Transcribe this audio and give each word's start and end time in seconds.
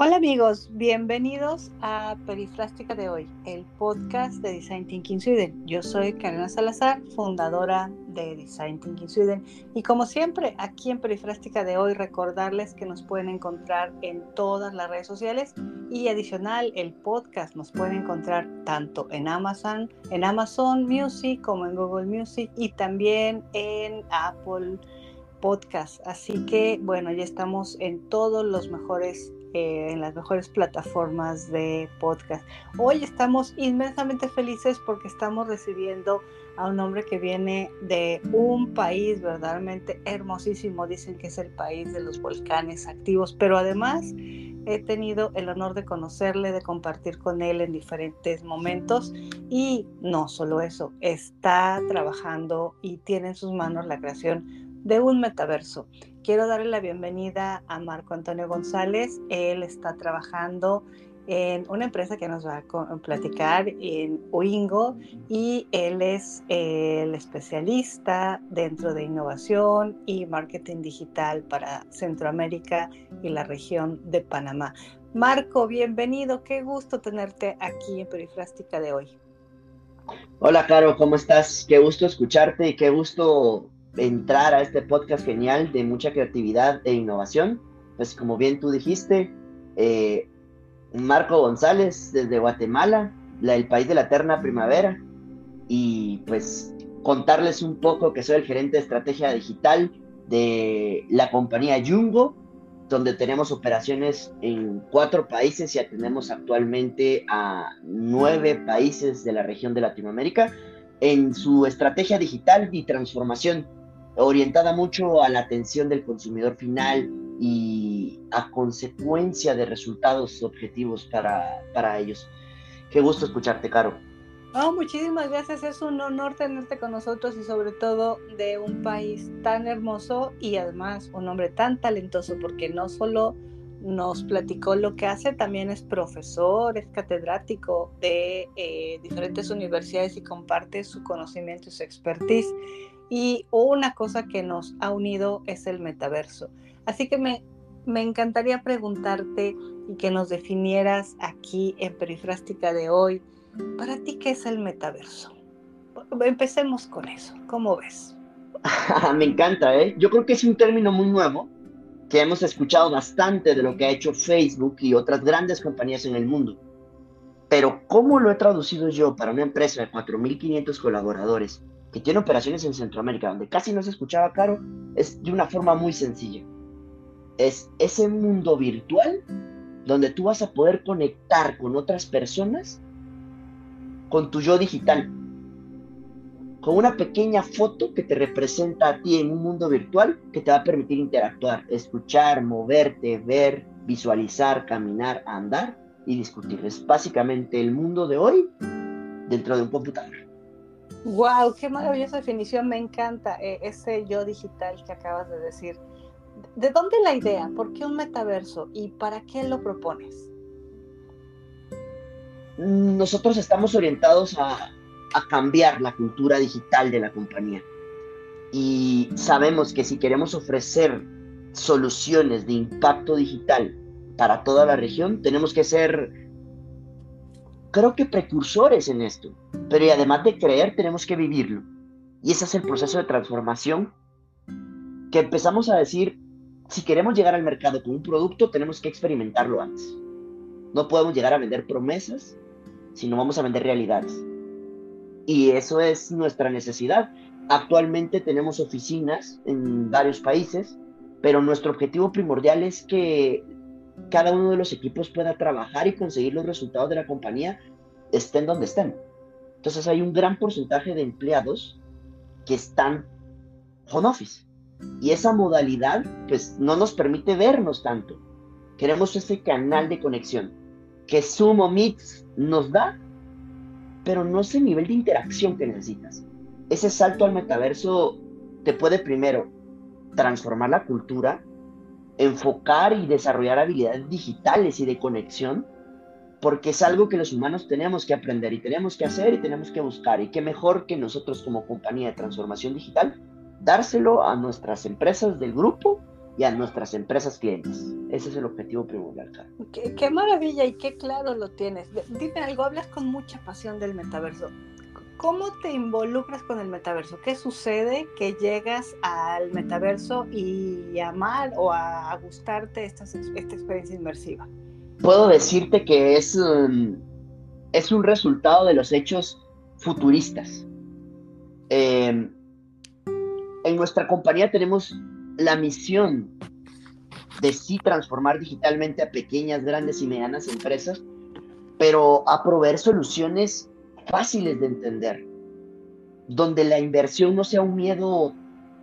Hola 0.00 0.14
amigos, 0.14 0.70
bienvenidos 0.74 1.72
a 1.80 2.16
Perifrástica 2.24 2.94
de 2.94 3.08
hoy, 3.08 3.28
el 3.46 3.64
podcast 3.80 4.36
de 4.42 4.52
Design 4.52 4.86
Thinking 4.86 5.20
Sweden. 5.20 5.66
Yo 5.66 5.82
soy 5.82 6.12
Karina 6.12 6.48
Salazar, 6.48 7.02
fundadora 7.16 7.90
de 8.06 8.36
Design 8.36 8.78
Thinking 8.78 9.08
Sweden 9.08 9.44
y 9.74 9.82
como 9.82 10.06
siempre 10.06 10.54
aquí 10.58 10.92
en 10.92 11.00
Perifrástica 11.00 11.64
de 11.64 11.78
hoy 11.78 11.94
recordarles 11.94 12.74
que 12.74 12.86
nos 12.86 13.02
pueden 13.02 13.28
encontrar 13.28 13.92
en 14.02 14.22
todas 14.36 14.72
las 14.72 14.88
redes 14.88 15.08
sociales 15.08 15.52
y 15.90 16.06
adicional 16.06 16.72
el 16.76 16.92
podcast 16.92 17.56
nos 17.56 17.72
pueden 17.72 18.02
encontrar 18.02 18.48
tanto 18.64 19.08
en 19.10 19.26
Amazon, 19.26 19.92
en 20.12 20.22
Amazon 20.22 20.84
Music 20.84 21.40
como 21.40 21.66
en 21.66 21.74
Google 21.74 22.06
Music 22.06 22.52
y 22.56 22.68
también 22.68 23.42
en 23.52 24.04
Apple 24.12 24.78
Podcast. 25.40 26.00
Así 26.06 26.46
que 26.46 26.78
bueno, 26.80 27.10
ya 27.10 27.24
estamos 27.24 27.76
en 27.80 28.08
todos 28.08 28.44
los 28.44 28.70
mejores 28.70 29.32
eh, 29.54 29.92
en 29.92 30.00
las 30.00 30.14
mejores 30.14 30.48
plataformas 30.48 31.50
de 31.50 31.88
podcast. 32.00 32.46
Hoy 32.76 33.02
estamos 33.02 33.54
inmensamente 33.56 34.28
felices 34.28 34.78
porque 34.84 35.08
estamos 35.08 35.48
recibiendo 35.48 36.20
a 36.56 36.68
un 36.68 36.78
hombre 36.80 37.04
que 37.04 37.18
viene 37.18 37.70
de 37.82 38.20
un 38.32 38.74
país 38.74 39.22
verdaderamente 39.22 40.00
hermosísimo. 40.04 40.86
Dicen 40.86 41.16
que 41.16 41.28
es 41.28 41.38
el 41.38 41.50
país 41.50 41.92
de 41.92 42.00
los 42.00 42.20
volcanes 42.20 42.86
activos, 42.86 43.34
pero 43.38 43.56
además 43.56 44.12
he 44.66 44.80
tenido 44.84 45.30
el 45.34 45.48
honor 45.48 45.72
de 45.72 45.84
conocerle, 45.84 46.52
de 46.52 46.60
compartir 46.60 47.18
con 47.18 47.40
él 47.40 47.62
en 47.62 47.72
diferentes 47.72 48.44
momentos 48.44 49.14
y 49.48 49.86
no 50.02 50.28
solo 50.28 50.60
eso, 50.60 50.92
está 51.00 51.80
trabajando 51.88 52.74
y 52.82 52.98
tiene 52.98 53.28
en 53.28 53.34
sus 53.34 53.52
manos 53.52 53.86
la 53.86 53.98
creación 53.98 54.68
de 54.84 55.00
un 55.00 55.20
metaverso. 55.20 55.86
Quiero 56.28 56.46
darle 56.46 56.68
la 56.68 56.80
bienvenida 56.80 57.62
a 57.68 57.80
Marco 57.80 58.12
Antonio 58.12 58.46
González. 58.48 59.18
Él 59.30 59.62
está 59.62 59.96
trabajando 59.96 60.84
en 61.26 61.64
una 61.70 61.86
empresa 61.86 62.18
que 62.18 62.28
nos 62.28 62.46
va 62.46 62.58
a 62.58 62.96
platicar 62.96 63.66
en 63.66 64.20
Oingo 64.30 64.98
y 65.30 65.66
él 65.72 66.02
es 66.02 66.42
el 66.50 67.14
especialista 67.14 68.42
dentro 68.50 68.92
de 68.92 69.04
innovación 69.04 70.02
y 70.04 70.26
marketing 70.26 70.82
digital 70.82 71.44
para 71.44 71.86
Centroamérica 71.88 72.90
y 73.22 73.30
la 73.30 73.44
región 73.44 73.98
de 74.10 74.20
Panamá. 74.20 74.74
Marco, 75.14 75.66
bienvenido, 75.66 76.44
qué 76.44 76.60
gusto 76.62 77.00
tenerte 77.00 77.56
aquí 77.58 78.02
en 78.02 78.06
Perifrástica 78.06 78.80
de 78.80 78.92
hoy. 78.92 79.08
Hola, 80.40 80.66
Caro, 80.66 80.94
¿cómo 80.98 81.16
estás? 81.16 81.64
Qué 81.66 81.78
gusto 81.78 82.04
escucharte 82.04 82.68
y 82.68 82.76
qué 82.76 82.90
gusto 82.90 83.70
entrar 83.96 84.54
a 84.54 84.62
este 84.62 84.82
podcast 84.82 85.24
genial 85.24 85.72
de 85.72 85.84
mucha 85.84 86.12
creatividad 86.12 86.80
e 86.84 86.92
innovación. 86.92 87.60
Pues 87.96 88.14
como 88.14 88.36
bien 88.36 88.60
tú 88.60 88.70
dijiste, 88.70 89.32
eh, 89.76 90.28
Marco 90.92 91.40
González 91.40 92.12
desde 92.12 92.38
Guatemala, 92.38 93.12
la, 93.40 93.54
el 93.54 93.66
país 93.66 93.88
de 93.88 93.94
la 93.94 94.02
eterna 94.02 94.40
primavera, 94.40 95.00
y 95.68 96.18
pues 96.26 96.74
contarles 97.02 97.62
un 97.62 97.76
poco 97.76 98.12
que 98.12 98.22
soy 98.22 98.36
el 98.36 98.44
gerente 98.44 98.76
de 98.76 98.82
estrategia 98.82 99.32
digital 99.32 99.92
de 100.28 101.04
la 101.10 101.30
compañía 101.30 101.82
Jungo, 101.84 102.36
donde 102.88 103.14
tenemos 103.14 103.52
operaciones 103.52 104.32
en 104.40 104.80
cuatro 104.90 105.28
países 105.28 105.74
y 105.74 105.78
atendemos 105.78 106.30
actualmente 106.30 107.26
a 107.28 107.70
nueve 107.82 108.54
países 108.66 109.24
de 109.24 109.32
la 109.32 109.42
región 109.42 109.74
de 109.74 109.82
Latinoamérica 109.82 110.52
en 111.00 111.34
su 111.34 111.66
estrategia 111.66 112.18
digital 112.18 112.70
y 112.72 112.84
transformación 112.84 113.66
orientada 114.24 114.74
mucho 114.74 115.22
a 115.22 115.28
la 115.28 115.40
atención 115.40 115.88
del 115.88 116.04
consumidor 116.04 116.56
final 116.56 117.10
y 117.40 118.20
a 118.32 118.50
consecuencia 118.50 119.54
de 119.54 119.64
resultados 119.64 120.42
objetivos 120.42 121.08
para, 121.10 121.62
para 121.72 121.98
ellos. 121.98 122.28
Qué 122.90 123.00
gusto 123.00 123.26
escucharte, 123.26 123.70
Caro. 123.70 123.94
Oh, 124.54 124.72
muchísimas 124.72 125.28
gracias, 125.28 125.62
es 125.62 125.82
un 125.82 126.00
honor 126.00 126.34
tenerte 126.34 126.78
con 126.78 126.90
nosotros 126.90 127.36
y 127.38 127.44
sobre 127.44 127.70
todo 127.72 128.18
de 128.38 128.58
un 128.58 128.82
país 128.82 129.30
tan 129.42 129.68
hermoso 129.68 130.32
y 130.40 130.56
además 130.56 131.10
un 131.12 131.28
hombre 131.28 131.50
tan 131.50 131.80
talentoso 131.80 132.34
porque 132.40 132.70
no 132.70 132.88
solo 132.88 133.36
nos 133.82 134.24
platicó 134.24 134.74
lo 134.74 134.96
que 134.96 135.06
hace, 135.06 135.32
también 135.34 135.70
es 135.70 135.82
profesor, 135.82 136.76
es 136.78 136.88
catedrático 136.88 137.92
de 138.00 138.48
eh, 138.56 138.98
diferentes 139.02 139.50
universidades 139.50 140.16
y 140.16 140.22
comparte 140.22 140.82
su 140.82 141.02
conocimiento 141.04 141.68
y 141.68 141.72
su 141.72 141.82
expertise. 141.82 142.52
Y 143.10 143.46
una 143.50 143.94
cosa 143.94 144.26
que 144.26 144.42
nos 144.42 144.74
ha 144.80 144.90
unido 144.90 145.42
es 145.46 145.66
el 145.66 145.80
metaverso. 145.80 146.50
Así 146.84 147.08
que 147.08 147.18
me, 147.18 147.42
me 147.86 148.02
encantaría 148.02 148.62
preguntarte 148.62 149.56
y 149.88 149.94
que 149.96 150.10
nos 150.10 150.28
definieras 150.28 151.16
aquí 151.20 151.74
en 151.78 151.96
Perifrástica 151.96 152.72
de 152.72 152.90
hoy, 152.90 153.22
para 153.76 153.96
ti, 153.98 154.16
¿qué 154.16 154.30
es 154.30 154.46
el 154.46 154.58
metaverso? 154.58 155.34
Empecemos 156.20 156.86
con 156.86 157.08
eso. 157.08 157.34
¿Cómo 157.46 157.76
ves? 157.76 158.14
me 159.16 159.24
encanta, 159.24 159.74
¿eh? 159.76 159.94
Yo 159.98 160.10
creo 160.10 160.26
que 160.26 160.34
es 160.34 160.44
un 160.44 160.56
término 160.56 160.92
muy 160.92 161.06
nuevo, 161.06 161.48
que 162.08 162.20
hemos 162.20 162.42
escuchado 162.42 162.90
bastante 162.90 163.54
de 163.54 163.62
lo 163.62 163.76
que 163.76 163.86
ha 163.86 163.90
hecho 163.90 164.12
Facebook 164.12 164.76
y 164.80 164.94
otras 164.94 165.22
grandes 165.22 165.60
compañías 165.60 166.04
en 166.06 166.16
el 166.16 166.26
mundo. 166.26 166.56
Pero 167.48 167.82
¿cómo 167.86 168.20
lo 168.20 168.30
he 168.30 168.34
traducido 168.34 168.88
yo 168.88 169.16
para 169.16 169.32
una 169.32 169.42
empresa 169.42 169.82
de 169.82 169.90
4.500 169.90 170.80
colaboradores 170.80 171.62
que 171.92 172.00
tiene 172.00 172.18
operaciones 172.18 172.64
en 172.64 172.74
Centroamérica, 172.74 173.28
donde 173.28 173.48
casi 173.48 173.72
no 173.72 173.82
se 173.82 173.90
escuchaba 173.90 174.32
caro, 174.32 174.60
es 174.94 175.22
de 175.22 175.32
una 175.32 175.46
forma 175.46 175.74
muy 175.74 175.92
sencilla. 175.92 176.44
Es 177.38 177.70
ese 177.78 178.08
mundo 178.08 178.56
virtual 178.56 179.22
donde 179.86 180.10
tú 180.10 180.24
vas 180.24 180.42
a 180.42 180.52
poder 180.52 180.84
conectar 180.84 181.56
con 181.56 181.76
otras 181.76 182.04
personas 182.04 182.80
con 184.10 184.30
tu 184.30 184.40
yo 184.40 184.58
digital. 184.58 185.10
Con 186.60 186.76
una 186.76 186.96
pequeña 186.96 187.42
foto 187.42 187.94
que 187.94 188.02
te 188.02 188.14
representa 188.14 188.88
a 188.88 189.02
ti 189.02 189.18
en 189.18 189.30
un 189.30 189.42
mundo 189.42 189.68
virtual 189.68 190.18
que 190.32 190.40
te 190.40 190.50
va 190.50 190.58
a 190.58 190.64
permitir 190.64 190.98
interactuar, 190.98 191.64
escuchar, 191.70 192.42
moverte, 192.42 193.18
ver, 193.18 193.64
visualizar, 193.86 194.66
caminar, 194.66 195.22
andar 195.24 195.78
y 196.04 196.16
discutir. 196.16 196.60
Es 196.64 196.84
básicamente 196.84 197.60
el 197.60 197.72
mundo 197.72 198.06
de 198.06 198.18
hoy 198.18 198.50
dentro 199.28 199.56
de 199.56 199.62
un 199.62 199.68
computador. 199.68 200.27
Wow, 201.04 201.54
qué 201.54 201.68
maravillosa 201.68 202.16
definición, 202.16 202.68
me 202.68 202.76
encanta 202.76 203.36
eh, 203.40 203.60
ese 203.62 204.04
yo 204.06 204.24
digital 204.24 204.82
que 204.84 204.92
acabas 204.92 205.28
de 205.30 205.38
decir. 205.38 205.76
¿De 206.56 206.70
dónde 206.70 206.96
la 207.02 207.14
idea? 207.14 207.50
¿Por 207.54 207.72
qué 207.72 207.84
un 207.84 207.96
metaverso? 207.96 208.68
¿Y 208.72 208.88
para 208.88 209.22
qué 209.22 209.44
lo 209.44 209.62
propones? 209.62 210.28
Nosotros 212.58 213.36
estamos 213.36 213.74
orientados 213.74 214.36
a, 214.38 214.70
a 215.14 215.28
cambiar 215.28 215.80
la 215.80 215.94
cultura 215.94 216.38
digital 216.38 216.90
de 216.90 217.00
la 217.00 217.12
compañía. 217.12 217.62
Y 218.52 219.10
sabemos 219.14 219.72
que 219.72 219.84
si 219.84 219.98
queremos 219.98 220.34
ofrecer 220.34 221.02
soluciones 221.52 222.46
de 222.46 222.54
impacto 222.54 223.16
digital 223.16 223.76
para 224.16 224.42
toda 224.42 224.66
la 224.66 224.76
región, 224.76 225.22
tenemos 225.22 225.52
que 225.52 225.64
ser 225.64 226.27
creo 227.70 227.94
que 227.94 228.06
precursores 228.06 228.88
en 228.88 229.02
esto, 229.02 229.32
pero 229.68 229.84
y 229.84 229.90
además 229.90 230.24
de 230.24 230.38
creer 230.38 230.74
tenemos 230.76 231.06
que 231.06 231.16
vivirlo. 231.16 231.62
Y 232.22 232.32
ese 232.32 232.44
es 232.44 232.54
el 232.54 232.62
proceso 232.62 232.98
de 232.98 233.04
transformación 233.04 233.92
que 235.10 235.20
empezamos 235.20 235.68
a 235.68 235.76
decir, 235.76 236.18
si 236.68 236.82
queremos 236.82 237.14
llegar 237.14 237.34
al 237.34 237.42
mercado 237.42 237.82
con 237.82 237.94
un 237.94 238.02
producto, 238.02 238.50
tenemos 238.50 238.80
que 238.80 238.88
experimentarlo 238.88 239.60
antes. 239.60 239.96
No 240.74 240.88
podemos 240.88 241.14
llegar 241.14 241.32
a 241.32 241.38
vender 241.38 241.66
promesas 241.66 242.36
si 242.92 243.08
no 243.08 243.16
vamos 243.16 243.38
a 243.38 243.42
vender 243.42 243.62
realidades. 243.62 244.12
Y 245.26 245.50
eso 245.50 245.80
es 245.80 246.10
nuestra 246.10 246.50
necesidad. 246.50 247.10
Actualmente 247.48 248.20
tenemos 248.20 248.60
oficinas 248.60 249.40
en 249.46 249.90
varios 249.90 250.20
países, 250.20 250.76
pero 251.22 251.40
nuestro 251.40 251.70
objetivo 251.70 252.12
primordial 252.12 252.62
es 252.62 252.82
que 252.82 253.44
cada 254.10 254.32
uno 254.32 254.50
de 254.50 254.56
los 254.56 254.72
equipos 254.72 255.10
pueda 255.10 255.36
trabajar 255.36 255.86
y 255.86 255.96
conseguir 255.96 256.34
los 256.34 256.46
resultados 256.46 256.88
de 256.88 256.96
la 256.96 257.06
compañía 257.06 257.60
estén 258.12 258.46
donde 258.46 258.66
estén. 258.66 258.96
Entonces 259.56 259.86
hay 259.88 260.00
un 260.00 260.12
gran 260.12 260.38
porcentaje 260.38 260.94
de 260.94 261.02
empleados 261.02 261.80
que 262.46 262.54
están 262.54 263.04
home 263.90 264.08
office. 264.08 264.46
Y 265.00 265.10
esa 265.10 265.32
modalidad 265.32 266.04
pues 266.28 266.56
no 266.58 266.76
nos 266.76 266.92
permite 266.92 267.36
vernos 267.36 267.82
tanto. 267.82 268.18
Queremos 268.76 269.16
ese 269.16 269.40
canal 269.40 269.88
de 269.88 269.98
conexión 269.98 270.52
que 271.06 271.22
Sumo 271.22 271.70
Mix 271.70 272.24
nos 272.36 272.70
da, 272.70 272.98
pero 274.04 274.24
no 274.24 274.40
ese 274.40 274.60
nivel 274.60 274.86
de 274.86 274.92
interacción 274.92 275.56
que 275.56 275.66
necesitas. 275.66 276.24
Ese 276.70 276.90
salto 276.90 277.24
al 277.24 277.32
metaverso 277.32 278.18
te 278.62 278.74
puede 278.74 278.98
primero 278.98 279.48
transformar 280.14 280.70
la 280.70 280.84
cultura, 280.84 281.42
enfocar 282.18 282.92
y 282.92 283.06
desarrollar 283.06 283.58
habilidades 283.58 284.08
digitales 284.10 284.80
y 284.80 284.86
de 284.86 284.98
conexión, 284.98 285.66
porque 286.40 286.70
es 286.70 286.82
algo 286.82 287.08
que 287.08 287.16
los 287.16 287.32
humanos 287.32 287.66
tenemos 287.68 288.04
que 288.04 288.14
aprender 288.14 288.52
y 288.52 288.60
tenemos 288.60 288.96
que 288.96 289.04
hacer 289.04 289.34
y 289.34 289.38
tenemos 289.38 289.70
que 289.70 289.80
buscar. 289.80 290.20
Y 290.20 290.28
qué 290.28 290.40
mejor 290.40 290.86
que 290.86 290.96
nosotros 290.96 291.42
como 291.42 291.66
compañía 291.66 292.08
de 292.08 292.14
transformación 292.14 292.74
digital 292.74 293.20
dárselo 293.60 294.22
a 294.22 294.36
nuestras 294.36 294.86
empresas 294.86 295.40
del 295.40 295.52
grupo 295.52 296.00
y 296.36 296.44
a 296.44 296.52
nuestras 296.52 296.94
empresas 296.94 297.38
clientes. 297.38 297.84
Ese 298.10 298.28
es 298.30 298.36
el 298.36 298.44
objetivo 298.44 298.86
primordial. 298.86 299.32
Qué, 299.72 300.10
maravilla 300.10 300.64
y 300.64 300.74
qué 300.74 300.96
claro 300.96 301.34
lo 301.34 301.50
tienes. 301.50 301.88
Dime 302.08 302.40
algo, 302.40 302.62
hablas 302.62 302.86
con 302.86 303.06
mucha 303.06 303.40
pasión 303.44 303.80
del 303.80 303.94
metaverso. 303.94 304.48
¿Cómo 305.18 305.52
te 305.62 305.72
involucras 305.72 306.44
con 306.44 306.60
el 306.60 306.68
metaverso? 306.68 307.18
¿Qué 307.24 307.34
sucede 307.34 308.06
que 308.16 308.34
llegas 308.34 308.94
al 309.02 309.50
metaverso 309.52 310.26
y 310.30 310.96
a 311.00 311.08
amar 311.08 311.52
o 311.56 311.72
a, 311.72 312.16
gustarte 312.22 312.84
esta, 312.84 313.02
esta, 313.02 313.18
experiencia 313.18 313.96
inmersiva? 313.96 314.46
Puedo 315.00 315.26
decirte 315.26 315.84
que 315.84 316.16
es, 316.16 316.36
um, 316.36 316.96
es 317.72 317.90
un 317.90 318.04
resultado 318.04 318.64
de 318.66 318.74
los 318.74 318.92
hechos 318.92 319.44
futuristas. 319.78 320.64
Em, 321.68 322.32
en 323.64 323.76
nuestra 323.76 324.06
compañía 324.06 324.52
tenemos 324.52 324.94
la 325.36 325.56
misión 325.56 326.30
de 327.42 327.52
sí 327.52 327.78
transformar 327.82 328.38
digitalmente 328.38 329.02
a 329.02 329.10
pequeñas, 329.10 329.64
grandes 329.64 330.00
y 330.00 330.06
medianas 330.06 330.46
empresas, 330.46 331.02
pero 331.76 332.22
a 332.28 332.44
proveer 332.44 332.78
soluciones 332.78 333.68
fáciles 334.08 334.58
de 334.60 334.66
entender, 334.66 335.26
donde 336.28 336.64
la 336.64 336.78
inversión 336.78 337.34
no 337.36 337.44
sea 337.44 337.62
un 337.62 337.76
miedo 337.76 338.34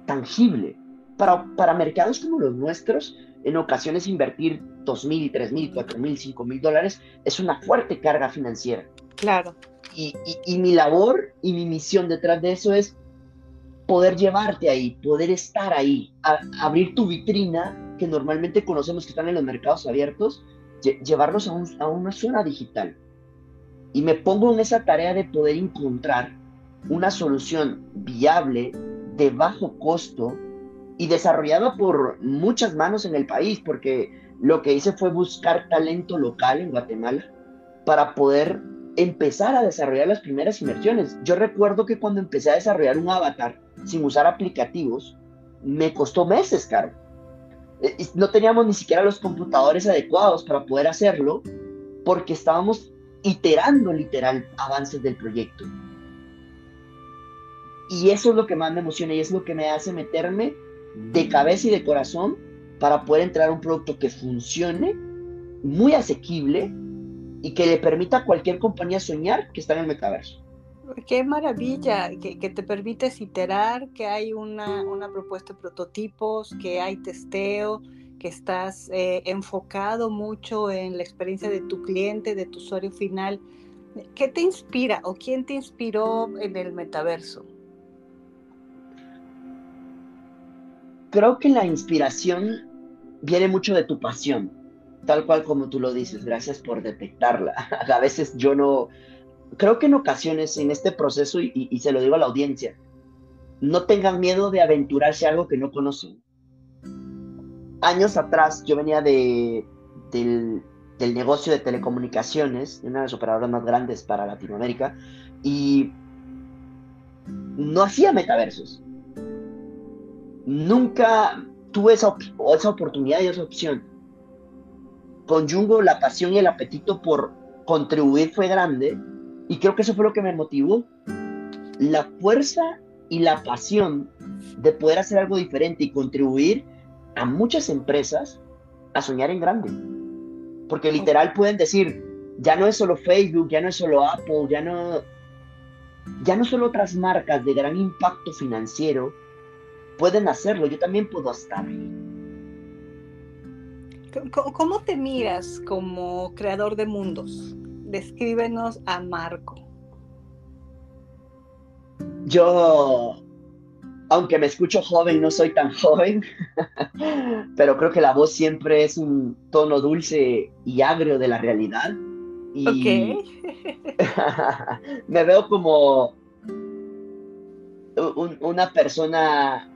tangible. 0.05 0.77
Para, 1.17 1.45
para 1.55 1.73
mercados 1.73 2.19
como 2.19 2.39
los 2.39 2.53
nuestros, 2.53 3.17
en 3.43 3.55
ocasiones 3.57 4.07
invertir 4.07 4.61
dos 4.83 5.05
mil, 5.05 5.31
tres 5.31 5.51
mil, 5.51 5.71
cuatro 5.73 5.97
mil, 5.97 6.17
cinco 6.17 6.43
mil 6.43 6.59
dólares 6.59 7.01
es 7.23 7.39
una 7.39 7.61
fuerte 7.61 7.99
carga 7.99 8.29
financiera. 8.29 8.85
Claro. 9.15 9.55
Y, 9.95 10.13
y, 10.45 10.57
mi 10.57 10.73
labor 10.73 11.33
y 11.41 11.53
mi 11.53 11.65
misión 11.65 12.09
detrás 12.09 12.41
de 12.41 12.51
eso 12.51 12.73
es 12.73 12.97
poder 13.87 14.17
llevarte 14.17 14.69
ahí, 14.69 14.97
poder 15.01 15.29
estar 15.29 15.73
ahí, 15.73 16.13
abrir 16.59 16.95
tu 16.95 17.07
vitrina 17.07 17.95
que 17.97 18.07
normalmente 18.07 18.65
conocemos 18.65 19.05
que 19.05 19.11
están 19.11 19.29
en 19.29 19.35
los 19.35 19.43
mercados 19.43 19.87
abiertos, 19.87 20.43
llevarlos 21.03 21.47
a, 21.47 21.53
a 21.79 21.87
una 21.87 22.11
zona 22.11 22.43
digital 22.43 22.97
y 23.95 24.01
me 24.01 24.13
pongo 24.13 24.51
en 24.51 24.59
esa 24.59 24.83
tarea 24.83 25.13
de 25.13 25.23
poder 25.23 25.55
encontrar 25.55 26.33
una 26.89 27.09
solución 27.09 27.85
viable, 27.93 28.73
de 29.15 29.29
bajo 29.29 29.79
costo 29.79 30.37
y 30.97 31.07
desarrollada 31.07 31.77
por 31.77 32.21
muchas 32.21 32.75
manos 32.75 33.05
en 33.05 33.15
el 33.15 33.25
país, 33.25 33.61
porque 33.65 34.11
lo 34.41 34.61
que 34.61 34.73
hice 34.73 34.91
fue 34.91 35.11
buscar 35.11 35.69
talento 35.69 36.17
local 36.17 36.59
en 36.59 36.71
Guatemala 36.71 37.23
para 37.85 38.15
poder 38.15 38.59
empezar 38.97 39.55
a 39.55 39.63
desarrollar 39.63 40.09
las 40.09 40.19
primeras 40.19 40.61
inversiones. 40.61 41.17
Yo 41.23 41.37
recuerdo 41.37 41.85
que 41.85 41.97
cuando 41.97 42.19
empecé 42.19 42.51
a 42.51 42.55
desarrollar 42.55 42.97
un 42.97 43.09
avatar 43.09 43.61
sin 43.85 44.03
usar 44.03 44.27
aplicativos, 44.27 45.17
me 45.63 45.93
costó 45.93 46.25
meses, 46.25 46.65
caro. 46.65 46.91
Eh, 47.81 47.95
no 48.13 48.29
teníamos 48.29 48.67
ni 48.67 48.73
siquiera 48.73 49.03
los 49.03 49.21
computadores 49.21 49.87
adecuados 49.87 50.43
para 50.43 50.65
poder 50.65 50.85
hacerlo, 50.89 51.43
porque 52.03 52.33
estábamos 52.33 52.91
iterando 53.25 53.91
literal 53.91 54.47
avances 54.57 55.01
del 55.01 55.15
proyecto. 55.15 55.65
Y 57.89 58.11
eso 58.11 58.29
es 58.29 58.35
lo 58.35 58.45
que 58.45 58.55
más 58.55 58.71
me 58.71 58.81
emociona 58.81 59.13
y 59.13 59.19
es 59.19 59.31
lo 59.31 59.43
que 59.43 59.55
me 59.55 59.69
hace 59.69 59.91
meterme 59.91 60.53
de 61.11 61.27
cabeza 61.27 61.67
y 61.67 61.71
de 61.71 61.83
corazón 61.83 62.37
para 62.79 63.03
poder 63.03 63.23
entrar 63.23 63.49
a 63.49 63.51
un 63.51 63.61
producto 63.61 63.97
que 63.97 64.09
funcione, 64.09 64.93
muy 65.63 65.93
asequible 65.93 66.71
y 67.41 67.53
que 67.53 67.65
le 67.65 67.77
permita 67.77 68.17
a 68.17 68.25
cualquier 68.25 68.59
compañía 68.59 68.99
soñar 68.99 69.51
que 69.51 69.61
está 69.61 69.73
en 69.73 69.79
el 69.79 69.87
metaverso. 69.87 70.41
Qué 71.07 71.23
maravilla, 71.23 72.11
que, 72.21 72.35
te 72.35 72.61
permites 72.61 73.19
iterar, 73.19 73.89
que 73.89 74.05
hay 74.05 74.33
una, 74.33 74.83
una 74.83 75.11
propuesta 75.11 75.53
de 75.53 75.59
prototipos, 75.59 76.55
que 76.61 76.79
hay 76.79 76.97
testeo, 76.97 77.81
estás 78.27 78.89
eh, 78.93 79.21
enfocado 79.25 80.09
mucho 80.09 80.71
en 80.71 80.97
la 80.97 81.03
experiencia 81.03 81.49
de 81.49 81.61
tu 81.61 81.81
cliente, 81.83 82.35
de 82.35 82.45
tu 82.45 82.57
usuario 82.57 82.91
final. 82.91 83.39
¿Qué 84.13 84.27
te 84.27 84.41
inspira 84.41 85.01
o 85.03 85.13
quién 85.13 85.45
te 85.45 85.53
inspiró 85.53 86.29
en 86.39 86.55
el 86.55 86.73
metaverso? 86.73 87.45
Creo 91.11 91.39
que 91.39 91.49
la 91.49 91.65
inspiración 91.65 92.69
viene 93.21 93.47
mucho 93.47 93.73
de 93.73 93.83
tu 93.83 93.99
pasión, 93.99 94.51
tal 95.05 95.25
cual 95.25 95.43
como 95.43 95.69
tú 95.69 95.79
lo 95.79 95.93
dices. 95.93 96.25
Gracias 96.25 96.59
por 96.59 96.81
detectarla. 96.81 97.53
A 97.93 97.99
veces 97.99 98.35
yo 98.35 98.53
no, 98.53 98.89
creo 99.57 99.79
que 99.79 99.85
en 99.85 99.93
ocasiones 99.93 100.57
en 100.57 100.71
este 100.71 100.91
proceso, 100.91 101.39
y, 101.39 101.51
y 101.53 101.79
se 101.79 101.91
lo 101.91 102.01
digo 102.01 102.15
a 102.15 102.19
la 102.19 102.25
audiencia, 102.25 102.75
no 103.61 103.85
tengan 103.85 104.19
miedo 104.19 104.51
de 104.51 104.61
aventurarse 104.61 105.25
a 105.25 105.29
algo 105.29 105.47
que 105.47 105.57
no 105.57 105.71
conocen 105.71 106.24
años 107.85 108.17
atrás 108.17 108.63
yo 108.65 108.75
venía 108.75 109.01
de, 109.01 109.65
del, 110.11 110.63
negocio 111.13 111.53
de 111.53 111.59
telecomunicaciones, 111.59 112.81
de 112.81 112.89
una 112.89 112.99
de 112.99 113.05
las 113.05 113.13
operadoras 113.13 113.49
más 113.49 113.63
grandes 113.63 114.03
para 114.03 114.25
Latinoamérica, 114.25 114.97
y 115.43 115.91
no 117.27 117.83
hacía 117.83 118.11
metaversos. 118.11 118.81
Nunca 120.45 121.43
tuve 121.71 121.93
esa, 121.93 122.15
esa 122.55 122.69
oportunidad 122.69 123.21
y 123.21 123.27
esa 123.27 123.43
opción. 123.43 123.83
Con 125.27 125.49
Jungo 125.49 125.81
la 125.81 125.99
pasión 125.99 126.33
y 126.33 126.39
el 126.39 126.47
apetito 126.47 127.01
por 127.01 127.31
contribuir 127.65 128.31
fue 128.33 128.47
grande 128.47 128.97
y 129.47 129.57
creo 129.57 129.75
que 129.75 129.81
eso 129.81 129.95
fue 129.95 130.05
lo 130.05 130.13
que 130.13 130.21
me 130.21 130.33
motivó. 130.33 130.83
La 131.79 132.03
fuerza 132.19 132.61
y 133.09 133.19
la 133.19 133.43
pasión 133.43 134.09
de 134.57 134.71
poder 134.71 134.99
hacer 134.99 135.19
algo 135.19 135.37
diferente 135.37 135.83
y 135.83 135.91
contribuir 135.91 136.63
a 137.15 137.25
muchas 137.25 137.69
empresas 137.69 138.39
a 138.93 139.01
soñar 139.01 139.29
en 139.29 139.39
grande. 139.39 139.71
Porque 140.69 140.91
literal 140.91 141.33
pueden 141.33 141.57
decir, 141.57 142.03
ya 142.39 142.55
no 142.55 142.67
es 142.67 142.77
solo 142.77 142.97
Facebook, 142.97 143.49
ya 143.49 143.61
no 143.61 143.69
es 143.69 143.75
solo 143.75 144.07
Apple, 144.07 144.47
ya 144.49 144.61
no, 144.61 145.01
ya 146.23 146.35
no 146.35 146.45
solo 146.45 146.67
otras 146.67 146.95
marcas 146.95 147.43
de 147.45 147.53
gran 147.53 147.77
impacto 147.77 148.31
financiero 148.33 149.13
pueden 149.97 150.27
hacerlo, 150.27 150.67
yo 150.67 150.77
también 150.79 151.09
puedo 151.09 151.31
estar 151.31 151.65
ahí. 151.65 151.91
¿Cómo 154.31 154.79
te 154.81 154.95
miras 154.95 155.61
como 155.67 156.33
creador 156.35 156.75
de 156.75 156.85
mundos? 156.85 157.53
Descríbenos 157.57 158.79
a 158.85 159.01
Marco. 159.01 159.55
Yo 162.25 163.17
aunque 164.15 164.39
me 164.39 164.45
escucho 164.45 164.81
joven, 164.81 165.21
no 165.21 165.29
soy 165.29 165.53
tan 165.53 165.73
joven, 165.73 166.23
pero 167.57 167.77
creo 167.77 167.91
que 167.91 167.99
la 167.99 168.13
voz 168.13 168.31
siempre 168.31 168.83
es 168.83 168.97
un 168.97 169.35
tono 169.51 169.81
dulce 169.81 170.51
y 170.63 170.81
agrio 170.81 171.19
de 171.19 171.27
la 171.27 171.37
realidad. 171.37 171.93
Y 172.53 173.17
me 175.07 175.23
veo 175.25 175.49
como 175.49 176.15
una 178.39 178.71
persona, 178.71 179.69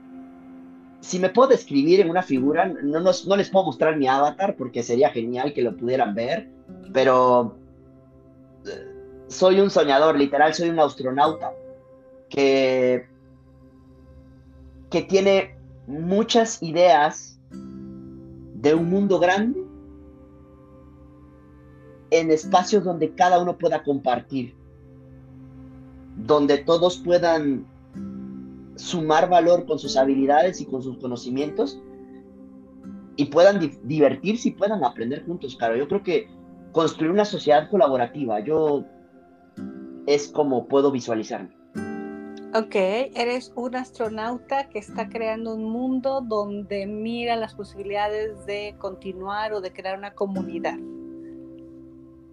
si 1.00 1.18
me 1.18 1.28
puedo 1.28 1.50
describir 1.50 2.00
en 2.00 2.08
una 2.08 2.22
figura, 2.22 2.64
no, 2.64 3.00
no 3.00 3.36
les 3.36 3.50
puedo 3.50 3.66
mostrar 3.66 3.98
mi 3.98 4.08
avatar 4.08 4.56
porque 4.56 4.82
sería 4.82 5.10
genial 5.10 5.52
que 5.52 5.62
lo 5.62 5.76
pudieran 5.76 6.14
ver, 6.14 6.48
pero 6.94 7.56
eh, 8.66 8.86
soy 9.28 9.60
un 9.60 9.68
soñador, 9.68 10.18
literal, 10.18 10.54
soy 10.54 10.70
un 10.70 10.80
astronauta 10.80 11.52
que 12.30 13.09
que 14.90 15.02
tiene 15.02 15.56
muchas 15.86 16.62
ideas 16.62 17.40
de 17.50 18.74
un 18.74 18.90
mundo 18.90 19.18
grande 19.18 19.64
en 22.10 22.30
espacios 22.30 22.84
donde 22.84 23.14
cada 23.14 23.40
uno 23.40 23.56
pueda 23.56 23.82
compartir, 23.82 24.54
donde 26.16 26.58
todos 26.58 26.98
puedan 26.98 27.66
sumar 28.74 29.28
valor 29.28 29.66
con 29.66 29.78
sus 29.78 29.96
habilidades 29.96 30.60
y 30.60 30.66
con 30.66 30.82
sus 30.82 30.98
conocimientos 30.98 31.80
y 33.16 33.26
puedan 33.26 33.60
divertirse 33.84 34.48
y 34.48 34.52
puedan 34.52 34.82
aprender 34.84 35.24
juntos, 35.24 35.56
claro. 35.56 35.76
Yo 35.76 35.86
creo 35.86 36.02
que 36.02 36.28
construir 36.72 37.12
una 37.12 37.24
sociedad 37.24 37.68
colaborativa, 37.70 38.40
yo 38.40 38.84
es 40.06 40.28
como 40.28 40.66
puedo 40.66 40.90
visualizarme. 40.90 41.59
Ok, 42.52 42.74
eres 42.74 43.52
un 43.54 43.76
astronauta 43.76 44.68
que 44.70 44.80
está 44.80 45.08
creando 45.08 45.54
un 45.54 45.70
mundo 45.70 46.20
donde 46.20 46.84
mira 46.84 47.36
las 47.36 47.54
posibilidades 47.54 48.44
de 48.44 48.74
continuar 48.78 49.52
o 49.52 49.60
de 49.60 49.72
crear 49.72 49.96
una 49.96 50.14
comunidad. 50.14 50.76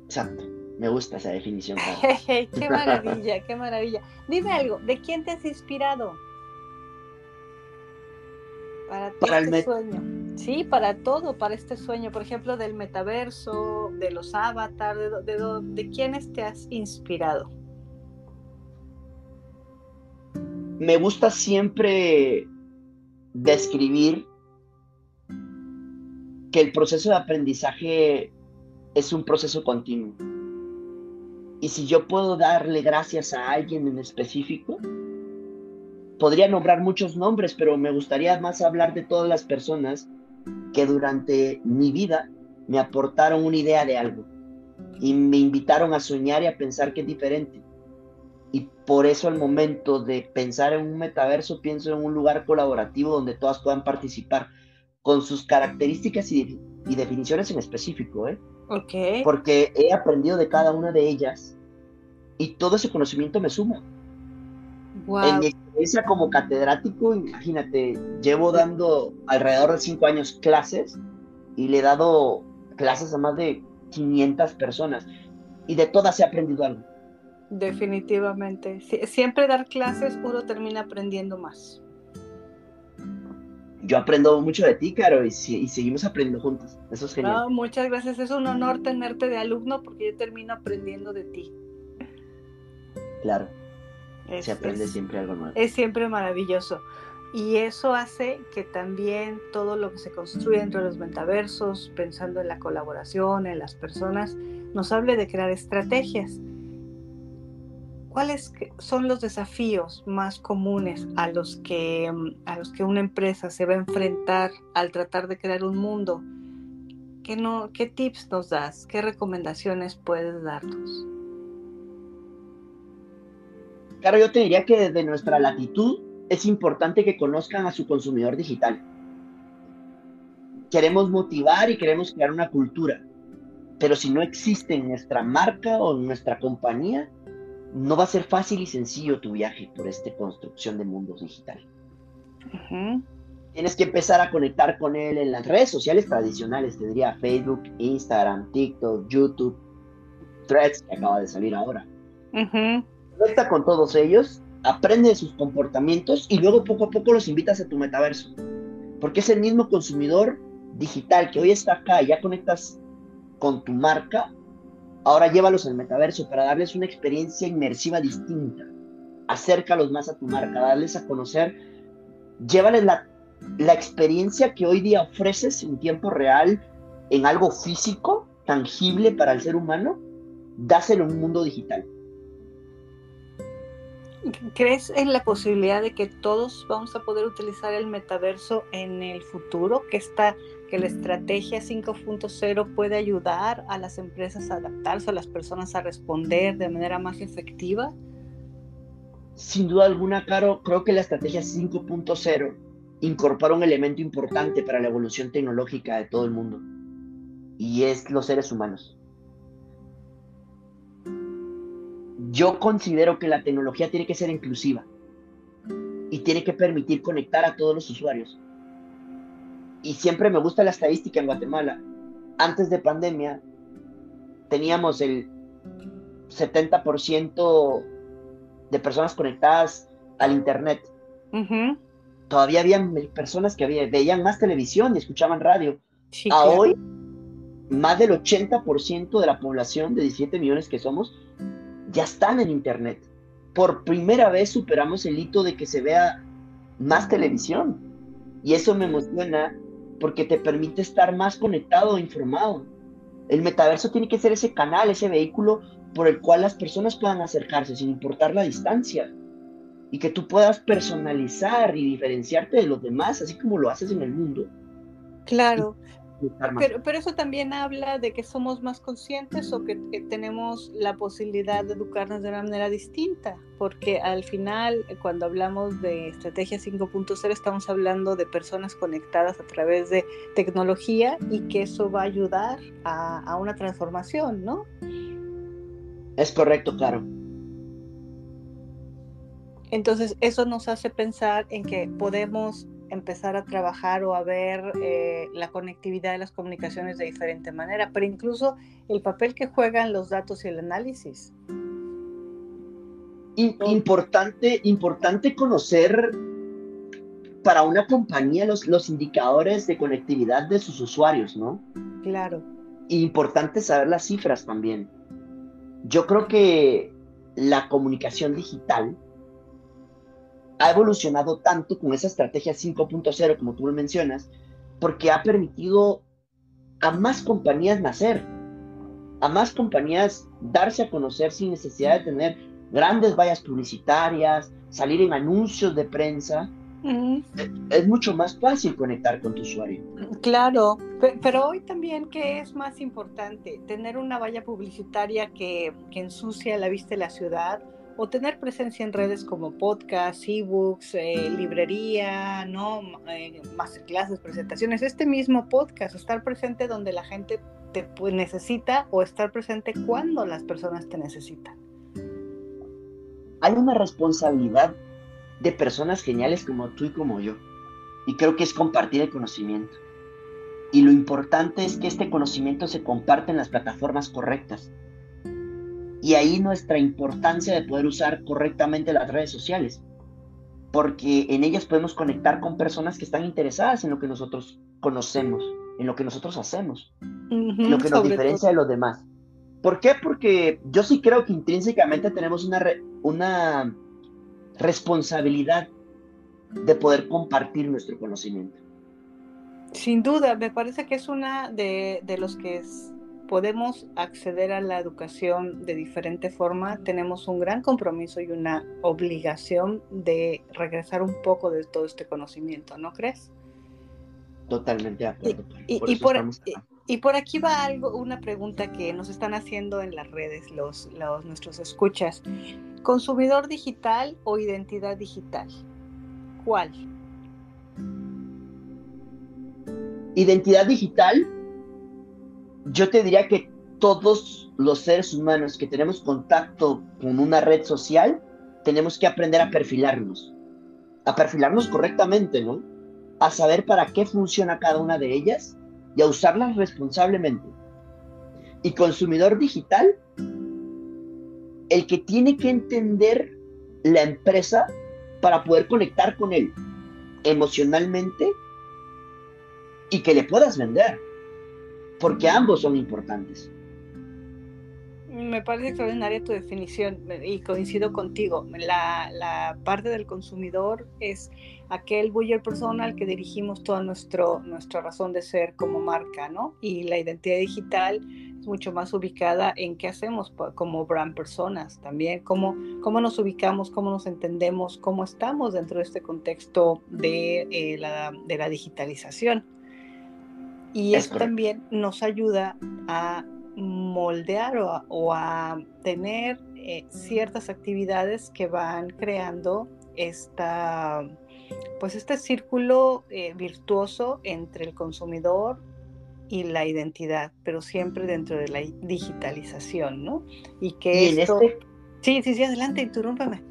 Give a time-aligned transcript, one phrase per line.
[0.06, 0.44] Exacto,
[0.80, 1.78] me gusta esa definición.
[2.26, 4.02] qué maravilla, qué maravilla.
[4.28, 6.16] Dime algo, ¿de quién te has inspirado?
[8.90, 10.02] Para, este sueño.
[10.36, 12.12] Sí, para todo, para este sueño.
[12.12, 17.57] Por ejemplo, del metaverso, de los avatars, de, de, de quiénes te has inspirado
[20.79, 22.48] me gusta siempre
[23.34, 24.25] describir
[26.51, 28.31] que el proceso de aprendizaje
[28.96, 30.13] es un proceso continuo.
[31.60, 34.77] Y si yo puedo darle gracias a alguien en específico,
[36.19, 40.07] podría nombrar muchos nombres, pero me gustaría más hablar de todas las personas
[40.74, 42.29] que durante mi vida
[42.67, 44.25] me aportaron una idea de algo
[45.00, 47.62] y me invitaron a soñar y a pensar que es diferente.
[48.51, 53.12] Y por eso al momento de pensar en un metaverso pienso en un lugar colaborativo
[53.12, 54.48] donde todas puedan participar
[55.01, 58.38] con sus características y, definiciones en específico, ¿eh?
[58.70, 59.24] Ok.
[59.24, 61.58] Porque he aprendido de cada una de ellas
[62.38, 63.82] y todo ese conocimiento me suma.
[65.24, 70.98] En mi experiencia como catedrático, imagínate, llevo dando alrededor de cinco años clases
[71.56, 72.44] y le he dado
[72.75, 75.08] clases a más de 500 personas
[75.68, 76.84] y de todas he aprendido algo.
[77.50, 78.82] Definitivamente.
[79.06, 81.82] siempre dar clases uno termina aprendiendo más.
[83.84, 86.77] Yo aprendo mucho de ti, Caro, y, seguimos aprendiendo juntos.
[86.92, 87.50] Eso es genial.
[87.50, 88.20] muchas gracias.
[88.20, 91.54] Es un honor tenerte de alumno porque yo termino aprendiendo de ti.
[93.22, 93.48] Claro.
[94.42, 95.54] Se aprende siempre algo nuevo.
[95.56, 96.82] Es siempre maravilloso.
[97.34, 102.48] Y eso hace que también todo lo que se construye entre los metaversos, pensando en
[102.48, 104.36] la colaboración, en las personas,
[104.74, 106.39] nos hable de crear estrategias.
[108.18, 112.12] ¿Cuáles son los desafíos más comunes a los que,
[112.48, 116.24] a los que una empresa se va a enfrentar al tratar de crear un mundo?
[117.22, 118.88] ¿Qué, no, ¿Qué tips nos das?
[118.88, 121.06] ¿Qué recomendaciones puedes darnos?
[124.02, 128.36] Claro, yo te diría que desde nuestra latitud es importante que conozcan a su consumidor
[128.36, 128.82] digital.
[130.72, 133.00] Queremos motivar y queremos crear una cultura,
[133.78, 137.12] pero si no existe en nuestra marca o en nuestra compañía,
[137.74, 141.66] no va a ser fácil y sencillo tu viaje por esta construcción de mundos digital.
[143.54, 147.64] Tienes que empezar a conectar con él en las redes sociales tradicionales, te diría Facebook,
[147.80, 149.58] Instagram, TikTok, YouTube,
[150.48, 151.86] Threads, que acaba de salir ahora.
[152.32, 157.60] Conecta con todos ellos aprende de sus comportamientos y luego poco a poco los invitas
[157.60, 158.30] a tu metaverso.
[159.00, 160.40] Porque es el mismo consumidor
[160.76, 162.80] digital que hoy está acá y ya conectas
[163.40, 164.34] con tu marca,
[165.08, 168.66] ahora llévalos al metaverso para darles una experiencia inmersiva distinta.
[169.30, 171.56] Acércalos más a tu marca, darles a conocer,
[172.46, 173.08] llévales la,
[173.58, 176.62] la experiencia que hoy día ofreces en tiempo real
[177.10, 179.98] en algo físico, tangible para el ser humano,
[180.58, 181.86] dáselo en un mundo digital.
[184.56, 189.22] ¿Crees en la posibilidad de que todos vamos a poder utilizar el metaverso en el
[189.22, 189.84] futuro?
[189.90, 190.36] Que, esta,
[190.70, 195.82] que la estrategia 5.0 puede ayudar a las empresas a adaptarse, a las personas a
[195.82, 197.94] responder de manera más efectiva?
[199.36, 202.56] Sin duda alguna, Caro, creo que la estrategia 5.0
[203.02, 206.60] incorpora un elemento importante para la evolución tecnológica de todo el mundo,
[207.60, 208.97] y es los seres humanos.
[212.38, 214.86] Yo considero que la tecnología tiene que ser inclusiva
[216.12, 218.38] y tiene que permitir conectar a todos los usuarios.
[219.82, 221.82] Y siempre me gusta la estadística en Guatemala.
[222.38, 223.41] Antes de pandemia
[224.50, 225.27] teníamos el
[226.29, 227.84] 70%
[228.70, 229.89] de personas conectadas
[230.20, 230.82] al Internet.
[232.27, 235.79] Todavía había personas que veían más televisión y escuchaban radio.
[236.29, 236.75] a hoy,
[237.72, 241.15] más del 80% de la población de 17 millones que somos
[241.91, 243.00] ya están en Internet.
[243.53, 246.24] Por primera vez superamos el hito de que se vea
[246.79, 247.77] más televisión.
[248.44, 249.58] Y eso me emociona
[250.00, 252.65] porque te permite estar más conectado e informado.
[253.29, 255.62] El metaverso tiene que ser ese canal, ese vehículo
[255.94, 259.12] por el cual las personas puedan acercarse sin importar la distancia.
[259.89, 264.01] Y que tú puedas personalizar y diferenciarte de los demás, así como lo haces en
[264.01, 264.46] el mundo.
[265.25, 265.75] Claro.
[266.58, 269.76] Pero, pero eso también habla de que somos más conscientes o que,
[270.10, 276.10] tenemos la posibilidad de educarnos de una manera distinta, porque al final, cuando hablamos de
[276.10, 280.06] estrategia 5.0, estamos hablando de personas conectadas a través de
[280.36, 284.64] tecnología y que eso va a ayudar a, a una transformación, ¿no?
[286.16, 287.04] Es correcto, claro.
[289.70, 295.27] Entonces, eso nos hace pensar en que podemos empezar a trabajar o a ver eh,
[295.34, 298.56] la conectividad de las comunicaciones de diferente manera, pero incluso
[298.88, 301.34] el papel que juegan los datos y el análisis.
[303.36, 306.12] Importante, importante conocer
[307.44, 311.62] para una compañía los, los indicadores de conectividad de sus usuarios, ¿no?
[312.01, 312.41] Claro.
[312.89, 314.89] Importante saber las cifras también.
[315.84, 316.91] Yo creo que
[317.36, 318.98] la comunicación digital
[320.60, 324.30] ha evolucionado tanto con esa estrategia 5.0, como tú lo mencionas,
[324.80, 326.02] porque ha permitido
[326.82, 328.24] a más compañías nacer,
[329.22, 332.38] a más compañías darse a conocer sin necesidad de tener
[332.72, 336.50] grandes vallas publicitarias, salir en anuncios de prensa.
[337.70, 339.82] es, mucho más fácil conectar con tu usuario.
[340.22, 340.78] Claro,
[341.22, 343.60] pero hoy también, ¿qué es más importante?
[343.68, 347.64] ¿Tener una valla publicitaria que, que ensucia la vista de la ciudad?
[347.98, 352.82] O tener presencia en redes como podcast, ebooks, eh, librería, ¿no?
[353.08, 357.39] Eh, masterclasses, presentaciones, este mismo podcast, estar presente donde la gente
[357.74, 361.58] te necesita o estar presente cuando las personas te necesitan.
[363.42, 364.75] Hay una responsabilidad
[365.39, 367.36] de personas geniales como tú y como yo.
[368.08, 369.74] Y creo que es compartir el conocimiento.
[370.72, 374.72] Y lo importante es que este conocimiento se comparte en las plataformas correctas.
[376.01, 379.82] Y ahí nuestra importancia de poder usar correctamente las redes sociales.
[380.72, 385.44] Porque en ellas podemos conectar con personas que están interesadas en lo que nosotros conocemos,
[385.80, 386.94] en lo que nosotros hacemos,
[387.30, 389.04] lo que nos diferencia de los demás.
[389.62, 389.94] ¿Por qué?
[390.01, 392.63] Porque yo sí creo que intrínsecamente tenemos una,
[393.01, 393.75] una
[394.60, 395.68] responsabilidad
[396.51, 398.58] de poder compartir nuestro conocimiento.
[399.74, 402.94] Sin duda, me parece que es una de, de los que es,
[403.27, 409.84] podemos acceder a la educación de diferente forma, tenemos un gran compromiso y una obligación
[409.91, 413.31] de regresar un poco de todo este conocimiento, ¿no crees?
[414.50, 415.43] Totalmente de acuerdo.
[415.67, 416.29] Y, por,
[416.88, 420.89] y, por, aquí va algo, una pregunta que nos están haciendo en las redes los,
[420.98, 422.24] los nuestros escuchas.
[422.81, 425.50] ¿Consumidor digital o identidad digital?
[426.46, 426.72] ¿Cuál?
[430.15, 431.27] Identidad digital,
[432.72, 438.22] yo te diría que todos los seres humanos que tenemos contacto con una red social,
[438.64, 440.34] tenemos que aprender a perfilarnos,
[441.06, 442.62] a perfilarnos correctamente, ¿no?
[443.20, 445.58] a saber para qué funciona cada una de ellas
[445.96, 447.48] y a usarlas responsablemente.
[448.64, 449.96] Y consumidor digital,
[451.70, 453.38] el que tiene que entender
[453.84, 454.68] la empresa
[455.22, 456.53] para poder conectar con él
[457.24, 458.32] emocionalmente
[459.90, 461.00] y que le puedas vender,
[462.00, 463.51] porque ambos son importantes.
[465.10, 468.46] Me parece extraordinaria tu definición y coincido contigo.
[468.60, 471.31] La, parte del consumidor es
[471.70, 476.55] aquel buyer personal que dirigimos toda nuestro, nuestra razón de ser como marca, ¿no?
[476.62, 478.05] Y la identidad digital
[478.40, 483.72] es mucho más ubicada en qué hacemos como brand personas también, cómo, cómo nos ubicamos,
[483.72, 489.56] cómo nos entendemos, cómo estamos dentro de este contexto de, eh, la digitalización.
[490.74, 493.25] Y eso también nos ayuda a
[493.56, 501.08] moldear o a, tener eh, ciertas actividades que van creando esta
[501.80, 505.60] pues este círculo eh, virtuoso entre el consumidor
[506.30, 510.25] y la identidad, pero siempre dentro de la digitalización, ¿no?
[510.60, 511.40] Y que esto...
[511.42, 511.66] Este
[512.01, 513.42] sí, sí, sí, adelante, interrúmpame.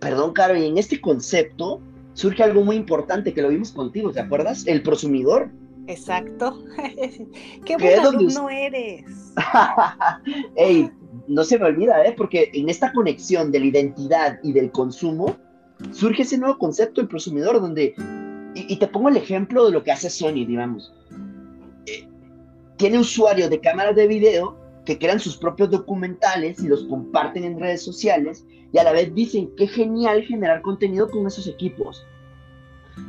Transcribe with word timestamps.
Perdón, 0.00 0.32
Caro, 0.32 0.56
y 0.56 0.66
en 0.66 0.78
este 0.78 1.00
concepto 1.00 1.80
surge 2.14 2.42
algo 2.42 2.62
muy 2.62 2.76
importante 2.76 3.34
que 3.34 3.42
lo 3.42 3.48
vimos 3.48 3.72
contigo, 3.72 4.12
¿te 4.12 4.20
acuerdas? 4.20 4.66
El 4.66 4.82
prosumidor. 4.82 5.50
Exacto. 5.86 6.62
Qué 7.64 7.76
buen 7.76 8.00
alumno 8.00 8.48
eres. 8.48 9.04
Ey, 10.56 10.90
no 11.28 11.44
se 11.44 11.58
me 11.58 11.66
olvida, 11.66 12.04
¿eh? 12.04 12.14
Porque 12.16 12.50
en 12.54 12.68
esta 12.68 12.92
conexión 12.92 13.50
de 13.52 13.60
la 13.60 13.66
identidad 13.66 14.38
y 14.42 14.52
del 14.52 14.70
consumo, 14.70 15.36
surge 15.92 16.22
ese 16.22 16.38
nuevo 16.38 16.58
concepto 16.58 17.00
del 17.00 17.08
prosumidor 17.08 17.60
donde, 17.60 17.94
y, 18.54 18.76
te 18.76 18.86
pongo 18.88 19.08
el 19.08 19.16
ejemplo 19.16 19.66
de 19.66 19.72
lo 19.72 19.82
que 19.82 19.92
hace 19.92 20.10
Sony, 20.10 20.46
digamos. 20.46 20.92
Eh, 21.86 22.08
tiene 22.76 22.98
usuarios 22.98 23.50
de 23.50 23.60
cámaras 23.60 23.96
de 23.96 24.06
video 24.06 24.56
que 24.84 24.98
crean 24.98 25.18
sus 25.18 25.36
propios 25.36 25.70
documentales 25.70 26.62
y 26.62 26.68
los 26.68 26.84
comparten 26.84 27.44
en 27.44 27.58
redes 27.58 27.82
sociales 27.82 28.44
y 28.72 28.78
a 28.78 28.84
la 28.84 28.92
vez 28.92 29.14
dicen 29.14 29.50
que 29.56 29.66
genial 29.66 30.22
generar 30.24 30.62
contenido 30.62 31.10
con 31.10 31.26
esos 31.26 31.46
equipos. 31.46 32.04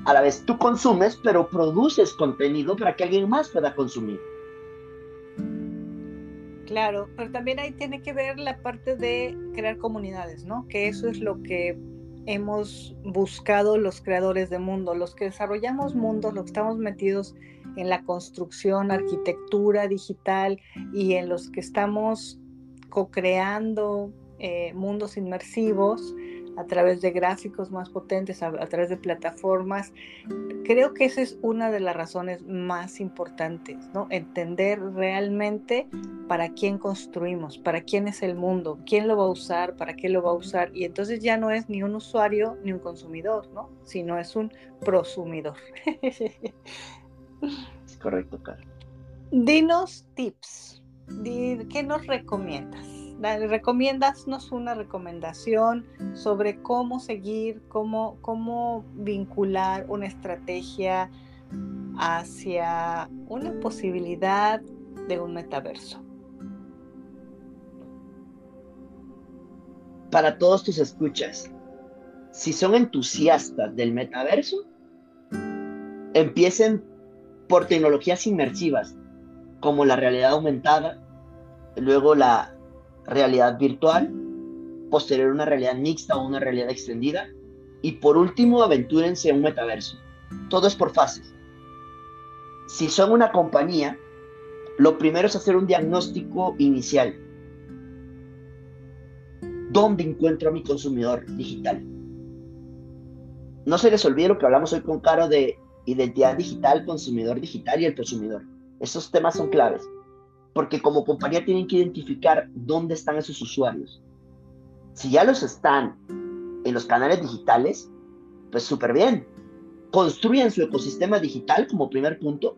A 0.06 0.14
la 0.14 0.22
vez 0.22 0.44
tú 0.46 0.58
consumes, 0.58 1.20
pero 1.24 1.48
produces 1.48 2.14
contenido 2.14 2.76
para 2.76 2.96
que 2.96 3.04
alguien 3.04 3.30
más 3.30 3.50
pueda 3.50 3.76
consumir. 3.76 4.20
Claro, 6.66 7.08
pero 7.16 7.32
también 7.32 7.60
ahí 7.60 7.72
tiene 7.72 8.02
que 8.02 8.14
ver 8.14 8.40
la 8.40 8.58
parte 8.62 8.96
de 8.96 9.38
crear 9.54 9.78
comunidades, 9.78 10.46
¿no? 10.46 10.68
Que 10.68 10.88
eso 10.88 11.08
es 11.08 11.20
lo 11.20 11.42
que 11.44 11.78
hemos 12.26 12.96
buscado 13.04 13.78
los 13.78 14.02
creadores 14.02 14.50
de 14.50 14.58
mundo, 14.58 14.96
los 14.96 15.14
que 15.14 15.26
desarrollamos 15.26 15.94
mundos, 15.94 16.34
los 16.34 16.46
que 16.46 16.50
estamos 16.50 16.78
metidos 16.78 17.36
en 17.76 17.90
la 17.90 18.04
construcción, 18.04 18.92
arquitectura 18.92 19.88
digital 19.88 20.60
y 20.94 21.14
en 21.14 21.30
los 21.30 21.50
que 21.52 21.60
estamos 21.60 22.40
co-creando 22.90 24.12
eh, 24.40 24.74
mundos 24.74 25.18
inmersivos, 25.18 26.16
a 26.58 26.66
través 26.66 27.02
de 27.02 27.12
gráficos 27.12 27.72
más 27.72 27.90
potentes, 27.90 28.42
a, 28.44 28.52
través 28.68 28.90
de 28.90 28.98
plataformas. 28.98 29.94
Creo 30.64 30.94
que 30.94 31.06
esa 31.06 31.22
es 31.22 31.38
una 31.42 31.70
de 31.72 31.80
las 31.80 31.96
razones 31.96 32.44
más 32.46 33.00
importantes, 33.00 33.78
¿no? 33.94 34.08
Entender 34.10 34.82
realmente 34.94 35.88
para 36.28 36.50
quién 36.50 36.78
construimos, 36.78 37.58
para 37.58 37.82
quién 37.82 38.08
es 38.08 38.24
el 38.24 38.36
mundo, 38.36 38.80
quién 38.86 39.08
lo 39.08 39.18
va 39.18 39.26
a 39.26 39.30
usar, 39.30 39.76
para 39.76 39.96
qué 39.96 40.10
lo 40.10 40.24
va 40.24 40.32
a 40.32 40.36
usar. 40.36 40.72
Y 40.76 40.86
entonces 40.86 41.20
ya 41.20 41.38
no 41.38 41.52
es 41.52 41.70
ni 41.70 41.84
un 41.84 41.96
usuario 41.96 42.58
ni 42.64 42.72
un 42.74 42.80
consumidor, 42.80 43.48
¿no? 43.54 43.70
Sino 43.84 44.18
es 44.18 44.36
un 44.36 44.52
prosumidor. 44.80 45.58
Es 47.86 47.98
correcto, 47.98 48.42
Carlos. 48.42 48.68
Dinos 49.32 50.06
tips. 50.16 50.82
¿Qué 51.24 51.84
nos 51.84 52.08
recomiendas? 52.08 52.95
Recomiéndanos 53.22 54.52
una 54.52 54.76
recomendación 54.76 55.86
sobre 56.14 56.62
cómo 56.62 57.00
seguir, 57.00 57.62
cómo, 57.68 58.18
cómo 58.22 58.86
vincular 58.94 59.86
una 59.88 60.06
estrategia 60.06 61.10
hacia 61.98 63.10
una 63.28 63.54
posibilidad 63.60 64.62
de 65.08 65.20
un 65.20 65.34
metaverso. 65.34 66.02
Para 70.12 70.38
todos 70.38 70.64
tus 70.64 70.78
escuchas, 70.78 71.52
si 72.32 72.54
son 72.54 72.76
entusiastas 72.76 73.76
del 73.76 73.94
metaverso, 73.94 74.58
empiecen 76.14 76.84
por 77.48 77.66
tecnologías 77.68 78.26
inmersivas 78.28 78.96
como 79.60 79.86
la 79.86 79.96
realidad 79.96 80.32
aumentada, 80.32 81.02
luego 81.76 82.16
la 82.16 82.55
realidad 83.08 83.58
virtual, 83.58 84.12
posterior 84.90 85.32
una 85.32 85.46
realidad 85.46 85.76
mixta 85.76 86.16
o 86.16 86.26
una 86.26 86.40
realidad 86.40 86.70
extendida, 86.70 87.30
y 87.82 87.94
por 87.94 88.18
último 88.18 88.64
aventúrense 88.64 89.30
en 89.30 89.38
un 89.38 89.42
metaverso. 89.44 89.98
Todo 90.50 90.68
es 90.68 90.76
por 90.76 90.94
fases. 90.94 91.34
Si 92.68 92.90
son 92.90 93.12
una 93.12 93.32
compañía, 93.32 93.98
lo 94.78 94.98
primero 94.98 95.28
es 95.28 95.36
hacer 95.36 95.56
un 95.56 95.68
diagnóstico 95.68 96.56
inicial. 96.58 97.16
¿Dónde 99.70 100.04
encuentro 100.04 100.50
a 100.50 100.52
mi 100.52 100.64
consumidor 100.64 101.26
digital? 101.36 101.84
No 103.66 103.78
se 103.78 103.92
les 103.92 104.06
olvide 104.06 104.30
lo 104.30 104.38
que 104.38 104.46
hablamos 104.46 104.74
hoy 104.74 104.82
con 104.82 105.00
Caro 105.00 105.28
de 105.28 105.58
identidad 105.86 106.38
digital, 106.38 106.86
consumidor 106.86 107.40
digital 107.40 107.82
y 107.82 107.86
el 107.86 107.96
consumidor. 107.96 108.44
Esos 108.80 109.12
temas 109.12 109.36
son 109.36 109.50
claves, 109.50 109.88
porque 110.56 110.82
como 110.82 111.04
compañía 111.04 111.44
tienen 111.44 111.68
que 111.68 111.76
identificar 111.76 112.48
dónde 112.56 112.94
están 112.94 113.18
esos 113.18 113.42
usuarios. 113.42 114.02
Si 114.94 115.12
ya 115.12 115.26
los 115.26 115.44
están 115.44 115.98
en 116.64 116.74
los 116.74 116.86
canales 116.86 117.22
digitales, 117.22 117.92
pues 118.52 118.64
súper 118.64 118.94
bien. 118.94 119.28
Construyen 119.92 120.52
su 120.52 120.62
ecosistema 120.62 121.20
digital 121.20 121.68
como 121.68 121.90
primer 121.90 122.18
punto 122.20 122.56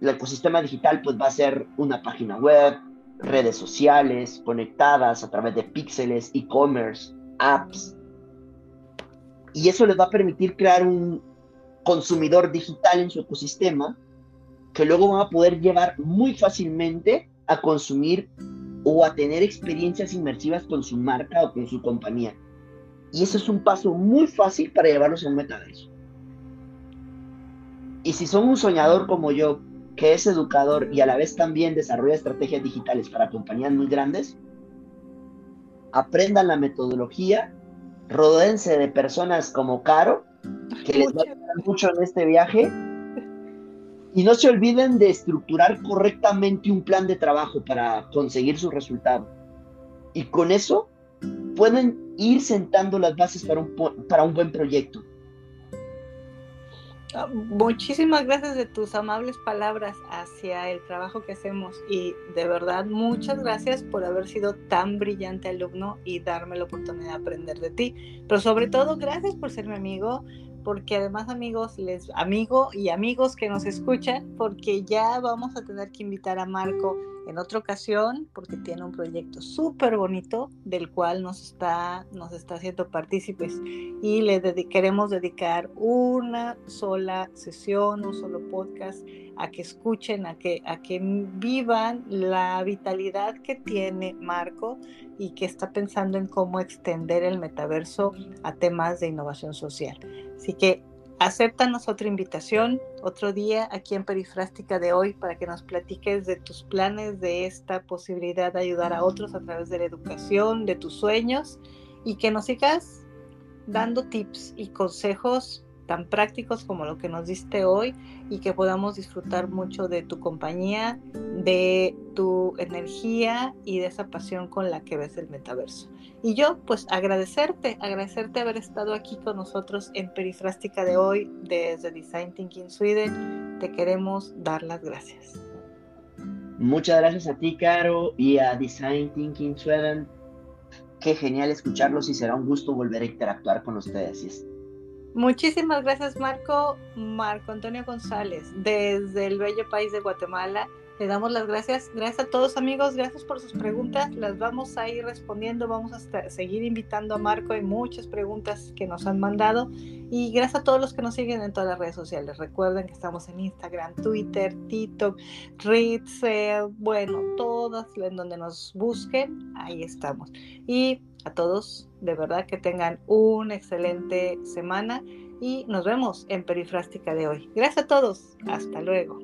el 0.00 0.08
ecosistema 0.08 0.62
digital 0.62 1.00
pues 1.02 1.16
va 1.16 1.26
a 1.26 1.30
ser 1.32 1.66
una 1.76 2.00
página 2.02 2.36
web, 2.36 2.76
redes 3.18 3.56
sociales 3.56 4.42
conectadas 4.44 5.24
a 5.24 5.30
través 5.30 5.56
de 5.56 5.64
píxeles, 5.64 6.30
e-commerce, 6.34 7.12
apps. 7.38 7.96
Y 9.52 9.68
eso 9.68 9.84
les 9.84 9.98
va 9.98 10.04
a 10.04 10.10
permitir 10.10 10.56
crear 10.56 10.86
un 10.86 11.22
consumidor 11.84 12.52
digital 12.52 13.00
en 13.00 13.10
su 13.10 13.20
ecosistema 13.20 13.96
que 14.72 14.84
luego 14.84 15.08
van 15.08 15.20
a 15.20 15.28
poder 15.28 15.60
llevar 15.60 15.98
muy 15.98 16.34
fácilmente 16.34 17.28
a 17.46 17.60
consumir 17.60 18.28
o 18.84 19.04
a 19.04 19.14
tener 19.14 19.42
experiencias 19.42 20.12
inmersivas 20.12 20.64
con 20.64 20.82
su 20.82 20.96
marca 20.96 21.42
o 21.42 21.52
con 21.52 21.66
su 21.66 21.80
compañía. 21.82 22.34
Y 23.12 23.22
eso 23.22 23.36
es 23.36 23.48
un 23.48 23.62
paso 23.62 23.92
muy 23.92 24.26
fácil 24.26 24.72
para 24.72 24.88
llevarlos 24.88 25.24
a 25.24 25.28
un 25.28 25.36
metaverso. 25.36 25.90
Y 28.04 28.12
si 28.14 28.26
son 28.26 28.48
un 28.48 28.56
soñador 28.56 29.06
como 29.06 29.30
yo, 29.30 29.60
que 29.96 30.14
es 30.14 30.26
educador 30.26 30.88
y 30.92 31.00
a 31.00 31.06
la 31.06 31.16
vez 31.16 31.36
también 31.36 31.74
desarrolla 31.74 32.14
estrategias 32.14 32.62
digitales 32.62 33.08
para 33.10 33.30
compañías 33.30 33.72
muy 33.72 33.86
grandes, 33.86 34.36
aprendan 35.92 36.48
la 36.48 36.56
metodología, 36.56 37.52
rodéense 38.08 38.78
de 38.78 38.88
personas 38.88 39.50
como 39.50 39.82
Caro, 39.82 40.24
que 40.84 40.94
les 40.94 41.08
va 41.08 41.20
a 41.20 41.30
ayudar 41.30 41.56
mucho 41.64 41.90
en 41.94 42.02
este 42.02 42.24
viaje, 42.24 42.72
y 44.14 44.24
no 44.24 44.34
se 44.34 44.48
olviden 44.48 44.98
de 44.98 45.10
estructurar 45.10 45.80
correctamente 45.82 46.70
un 46.70 46.82
plan 46.82 47.06
de 47.06 47.16
trabajo 47.16 47.64
para 47.64 48.08
conseguir 48.12 48.58
su 48.58 48.70
resultado. 48.70 49.26
Y 50.14 50.24
con 50.24 50.52
eso 50.52 50.88
pueden 51.56 52.14
ir 52.18 52.40
sentando 52.42 52.98
las 52.98 53.16
bases 53.16 53.44
para 53.44 53.60
un, 53.60 53.74
para 54.08 54.22
un 54.24 54.34
buen 54.34 54.52
proyecto. 54.52 55.02
Ah, 57.14 57.26
muchísimas 57.26 58.24
gracias 58.24 58.56
de 58.56 58.64
tus 58.64 58.94
amables 58.94 59.36
palabras 59.44 59.96
hacia 60.10 60.70
el 60.70 60.82
trabajo 60.86 61.22
que 61.22 61.32
hacemos 61.32 61.76
y 61.90 62.14
de 62.34 62.48
verdad 62.48 62.86
muchas 62.86 63.42
gracias 63.42 63.82
por 63.82 64.02
haber 64.02 64.26
sido 64.26 64.54
tan 64.68 64.98
brillante 64.98 65.50
alumno 65.50 65.98
y 66.06 66.20
darme 66.20 66.56
la 66.56 66.64
oportunidad 66.64 67.10
de 67.10 67.16
aprender 67.16 67.60
de 67.60 67.70
ti. 67.70 68.24
Pero 68.26 68.40
sobre 68.40 68.66
todo 68.66 68.96
gracias 68.96 69.34
por 69.34 69.50
ser 69.50 69.66
mi 69.66 69.74
amigo, 69.74 70.24
porque 70.64 70.96
además 70.96 71.28
amigos, 71.28 71.78
les 71.78 72.10
amigo 72.14 72.70
y 72.72 72.88
amigos 72.88 73.36
que 73.36 73.48
nos 73.48 73.64
escuchan, 73.64 74.34
porque 74.36 74.82
ya 74.82 75.20
vamos 75.20 75.56
a 75.56 75.62
tener 75.62 75.90
que 75.92 76.02
invitar 76.02 76.38
a 76.38 76.46
Marco 76.46 76.96
en 77.26 77.38
otra 77.38 77.58
ocasión 77.58 78.28
porque 78.34 78.56
tiene 78.56 78.84
un 78.84 78.92
proyecto 78.92 79.40
súper 79.40 79.96
bonito 79.96 80.50
del 80.64 80.90
cual 80.90 81.22
nos 81.22 81.42
está, 81.42 82.06
nos 82.12 82.32
está 82.32 82.56
haciendo 82.56 82.88
partícipes 82.88 83.60
y 84.02 84.22
le 84.22 84.40
queremos 84.68 85.10
dedicar 85.10 85.70
una 85.76 86.56
sola 86.66 87.30
sesión, 87.34 88.04
un 88.04 88.14
solo 88.14 88.40
podcast 88.50 89.06
a 89.36 89.50
que 89.50 89.62
escuchen, 89.62 90.26
a 90.26 90.36
que, 90.38 90.62
a 90.66 90.82
que 90.82 91.00
vivan 91.02 92.04
la 92.08 92.62
vitalidad 92.64 93.36
que 93.42 93.54
tiene 93.54 94.14
Marco 94.14 94.78
y 95.18 95.30
que 95.34 95.44
está 95.44 95.72
pensando 95.72 96.18
en 96.18 96.26
cómo 96.26 96.60
extender 96.60 97.22
el 97.22 97.38
metaverso 97.38 98.12
a 98.42 98.54
temas 98.54 99.00
de 99.00 99.08
innovación 99.08 99.54
social. 99.54 99.98
Así 100.36 100.54
que 100.54 100.84
Acéptanos 101.24 101.88
otra 101.88 102.08
invitación, 102.08 102.80
otro 103.00 103.32
día 103.32 103.68
aquí 103.70 103.94
en 103.94 104.04
Perifrástica 104.04 104.80
de 104.80 104.92
hoy 104.92 105.12
para 105.12 105.38
que 105.38 105.46
nos 105.46 105.62
platiques 105.62 106.26
de 106.26 106.34
tus 106.34 106.64
planes, 106.64 107.20
de 107.20 107.46
esta 107.46 107.84
posibilidad 107.84 108.52
de 108.52 108.58
ayudar 108.58 108.92
a 108.92 109.04
otros 109.04 109.32
a 109.32 109.40
través 109.40 109.68
de 109.68 109.78
la 109.78 109.84
educación, 109.84 110.66
de 110.66 110.74
tus 110.74 110.94
sueños 110.94 111.60
y 112.04 112.16
que 112.16 112.32
nos 112.32 112.46
sigas 112.46 113.06
dando 113.68 114.08
tips 114.08 114.52
y 114.56 114.70
consejos 114.70 115.64
tan 115.92 116.06
prácticos 116.06 116.64
como 116.64 116.86
lo 116.86 116.96
que 116.96 117.10
nos 117.10 117.26
diste 117.26 117.66
hoy 117.66 117.94
y 118.30 118.38
que 118.38 118.54
podamos 118.54 118.96
disfrutar 118.96 119.48
mucho 119.48 119.88
de 119.88 120.02
tu 120.02 120.20
compañía, 120.20 120.98
de 121.12 121.94
tu 122.14 122.54
energía 122.56 123.54
y 123.66 123.80
de 123.80 123.88
esa 123.88 124.06
pasión 124.06 124.48
con 124.48 124.70
la 124.70 124.80
que 124.80 124.96
ves 124.96 125.18
el 125.18 125.28
metaverso. 125.28 125.90
Y 126.22 126.32
yo, 126.32 126.56
pues 126.64 126.86
agradecerte, 126.88 127.76
agradecerte 127.78 128.40
haber 128.40 128.56
estado 128.56 128.94
aquí 128.94 129.18
con 129.18 129.36
nosotros 129.36 129.90
en 129.92 130.08
Perifrástica 130.14 130.82
de 130.86 130.96
hoy 130.96 131.30
desde 131.42 131.90
Design 131.90 132.32
Thinking 132.32 132.70
Sweden. 132.70 133.58
Te 133.60 133.70
queremos 133.70 134.32
dar 134.42 134.62
las 134.62 134.82
gracias. 134.82 135.38
Muchas 136.58 137.00
gracias 137.00 137.26
a 137.26 137.34
ti, 137.34 137.58
Caro, 137.58 138.14
y 138.16 138.38
a 138.38 138.56
Design 138.56 139.12
Thinking 139.12 139.58
Sweden. 139.58 140.08
Qué 141.00 141.14
genial 141.14 141.50
escucharlos 141.50 142.08
y 142.08 142.14
será 142.14 142.34
un 142.34 142.46
gusto 142.46 142.72
volver 142.72 143.02
a 143.02 143.04
interactuar 143.04 143.62
con 143.62 143.76
ustedes. 143.76 144.46
Muchísimas 145.14 145.82
gracias, 145.82 146.16
Marco. 146.16 146.76
Marco 146.96 147.52
Antonio 147.52 147.84
González, 147.84 148.50
desde 148.56 149.26
el 149.26 149.38
bello 149.38 149.68
país 149.68 149.92
de 149.92 150.00
Guatemala. 150.00 150.68
Le 150.98 151.06
damos 151.06 151.32
las 151.32 151.46
gracias. 151.46 151.90
Gracias 151.94 152.26
a 152.26 152.30
todos 152.30 152.56
amigos, 152.56 152.94
gracias 152.94 153.24
por 153.24 153.40
sus 153.40 153.52
preguntas. 153.52 154.14
Las 154.14 154.38
vamos 154.38 154.76
a 154.76 154.88
ir 154.88 155.04
respondiendo. 155.04 155.66
Vamos 155.66 155.92
a 155.92 156.30
seguir 156.30 156.62
invitando 156.62 157.14
a 157.14 157.18
Marco. 157.18 157.52
Hay 157.54 157.62
muchas 157.62 158.06
preguntas 158.06 158.72
que 158.76 158.86
nos 158.86 159.06
han 159.06 159.18
mandado. 159.18 159.70
Y 159.74 160.30
gracias 160.32 160.60
a 160.60 160.64
todos 160.64 160.80
los 160.80 160.92
que 160.92 161.02
nos 161.02 161.14
siguen 161.14 161.42
en 161.42 161.52
todas 161.52 161.70
las 161.70 161.78
redes 161.78 161.94
sociales. 161.94 162.38
Recuerden 162.38 162.86
que 162.86 162.92
estamos 162.92 163.28
en 163.28 163.40
Instagram, 163.40 163.94
Twitter, 163.96 164.54
TikTok, 164.68 165.18
Reeds, 165.58 166.20
bueno, 166.78 167.20
todas 167.36 167.86
en 167.96 168.16
donde 168.16 168.36
nos 168.36 168.72
busquen, 168.74 169.54
ahí 169.56 169.82
estamos. 169.82 170.30
Y 170.66 171.00
a 171.24 171.32
todos, 171.32 171.88
de 172.02 172.14
verdad 172.14 172.46
que 172.46 172.58
tengan 172.58 172.98
una 173.06 173.54
excelente 173.54 174.38
semana 174.44 175.02
y 175.40 175.64
nos 175.68 175.84
vemos 175.84 176.26
en 176.28 176.44
Perifrástica 176.44 177.14
de 177.14 177.28
hoy. 177.28 177.50
Gracias 177.54 177.84
a 177.84 177.86
todos. 177.86 178.36
Hasta 178.46 178.80
luego. 178.82 179.21